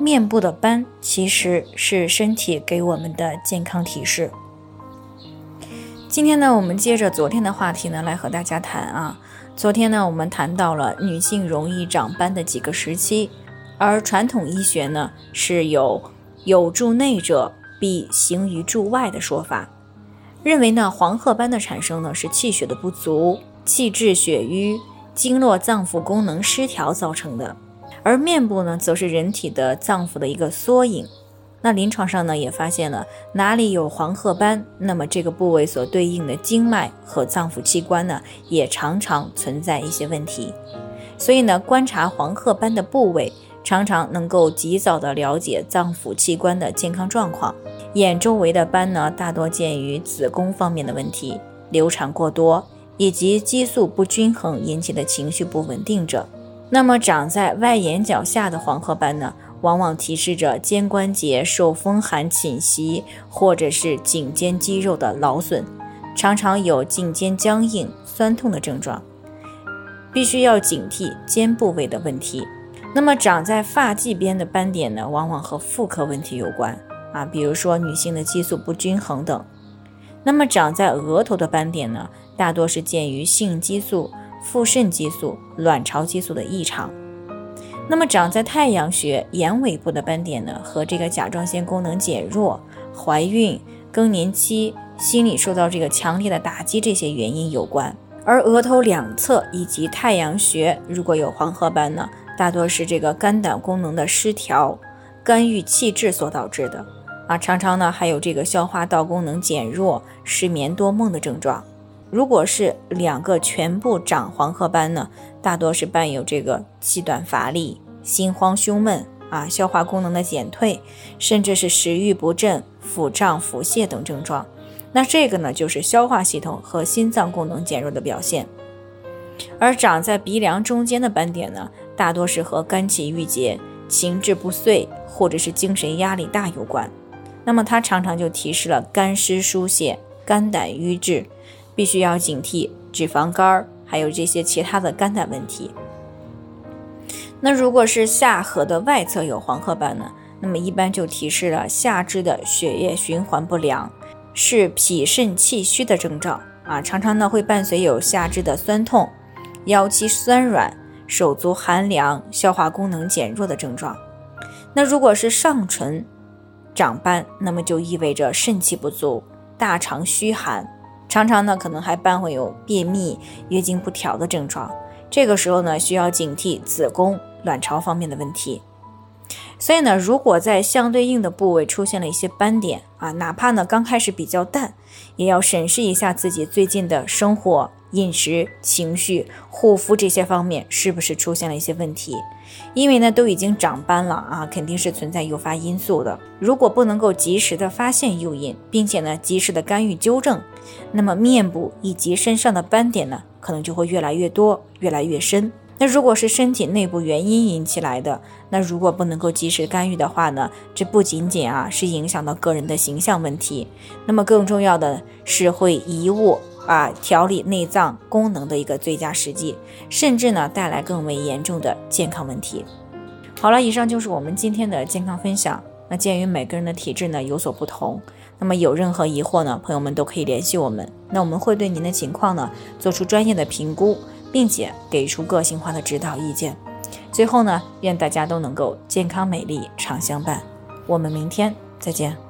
[0.00, 4.30] 面部的斑其实是身体给我们的健康提示。
[6.08, 9.20] 今天呢，我们接着昨天的话题呢，来和大家谈啊。
[9.54, 13.30] 昨天呢，我们谈到了女性容易长斑的几个时期，
[13.76, 16.02] 而传统医学呢是有
[16.46, 19.68] “有助内者必行于助外”的说法，
[20.42, 24.80] 认为呢黄褐斑的产生呢是气血的不足、气滞血瘀、
[25.14, 27.54] 经络脏腑功能失调造成的。
[28.02, 31.06] 而面部呢，则是人体的脏腑的一个缩影。
[31.62, 40.54] 那临床上呢，也发现了哪里有黄褐斑，那么这个部位所对应的经脉和脏腑器官呢，也常常存在一些问题。
[41.18, 43.30] 所以呢，观察黄褐斑的部位，
[43.62, 47.54] 常常能够及早的了解脏腑器官的健康状况。
[47.92, 51.38] 眼周围的斑呢，大多见于子宫方面的问题、
[51.70, 56.26] 流产过多以及激素不均衡引起的情绪不稳定者。
[56.72, 65.64] 那么长在外眼角下的黄褐斑呢，往往提示着肩关节受风寒侵袭，或者是颈肩肌肉的劳损，
[66.14, 69.02] 常常有颈肩僵硬、酸痛的症状，
[70.12, 72.46] 必须要警惕肩部位的问题。
[72.94, 76.78] 那么长在发际边的斑点呢，往往和妇科问题有关
[77.12, 79.44] 啊，比如说女性的激素不均衡等。
[80.22, 84.12] 那么长在额头的斑点呢，大多是见于性激素。
[84.42, 86.90] 副肾激素、卵巢激素的异常，
[87.88, 92.60] 那么长在太阳穴眼尾部的斑点呢，和这个甲状腺功能减弱、
[92.96, 93.60] 怀孕、
[93.92, 97.94] 更年期、心理受到这个强烈的打击这些原因有关。
[98.24, 104.78] 而额头两侧以及太阳穴如果有黄褐斑呢，大多是这个肝胆功能的失调、
[105.24, 106.84] 肝郁气滞所导致的
[107.26, 111.64] 啊，常常呢还有这个消化道功能减弱、失眠多梦的症状。
[112.10, 115.08] 如果是两个全部长黄褐斑呢，
[115.40, 120.80] 大多是伴有这个气短乏力、心慌胸闷啊、消化功能的减退，
[121.20, 124.44] 甚至是食欲不振、腹胀、腹泻等症状。
[124.90, 128.44] 那这个呢，就是消化系统和心脏功能减弱的表现。
[129.60, 133.56] 而长在鼻梁中间的斑点呢，大多是和肝气郁结、
[133.88, 136.90] 情志不遂或者是精神压力大有关。
[137.44, 141.24] 那么它常常就提示了肝湿疏泄、肝胆瘀滞。
[141.74, 145.70] 必须要警惕脂肪肝儿，还有这些其他的肝胆问题。
[147.40, 150.10] 那如果是下颌的外侧有黄褐斑呢？
[150.42, 153.90] 那么一般就提示了下肢的血液循环不良，
[154.32, 156.80] 是脾肾气虚的征兆啊。
[156.80, 159.06] 常常呢会伴随有下肢的酸痛、
[159.66, 160.74] 腰膝酸软、
[161.06, 163.94] 手足寒凉、消化功能减弱的症状。
[164.72, 166.04] 那如果是上唇
[166.74, 169.22] 长斑，那么就意味着肾气不足，
[169.58, 170.66] 大肠虚寒。
[171.10, 174.70] 常常呢，可能还伴会有便秘、月经不调的症状。
[175.10, 178.62] 这个时候呢，需要警惕子宫、卵巢方面的问题。
[179.58, 184.74] 所以呢，如果在相对应的部位出现了一些斑点啊，哪怕呢刚开始比较淡，
[185.16, 187.70] 也要审视一下自己最近的生活。
[187.92, 192.14] 饮食、情绪、护肤这些方面是不是出现了一些问题？
[192.74, 196.18] 因为呢都已经长斑了啊，肯定是存在诱发因素的。
[196.38, 200.40] 如果不能够及时的发现诱因，并且呢及时的干预纠正，
[200.92, 205.52] 那么面部以及身上的斑点呢可能就会越来越多、越来越深。
[205.78, 213.66] 那如果是身体内部原因引起来的，那如果不能够及时干预的话呢，这不仅仅啊是影响到个人的形象问题，
[214.04, 216.38] 那么更重要的是会贻误。
[216.70, 219.56] 啊，调理内脏功能的一个最佳时机，
[219.88, 222.64] 甚至呢带来更为严重的健康问题。
[223.40, 225.60] 好了，以上就是我们今天的健康分享。
[225.88, 228.00] 那鉴于每个人的体质呢有所不同，
[228.38, 230.88] 那么有任何疑惑呢，朋友们都可以联系我们。
[231.08, 233.98] 那我们会对您的情况呢做出专业的评估，
[234.30, 236.56] 并且给出个性化的指导意见。
[237.10, 240.40] 最后呢，愿大家都能够健康美丽常相伴。
[240.86, 242.29] 我们明天再见。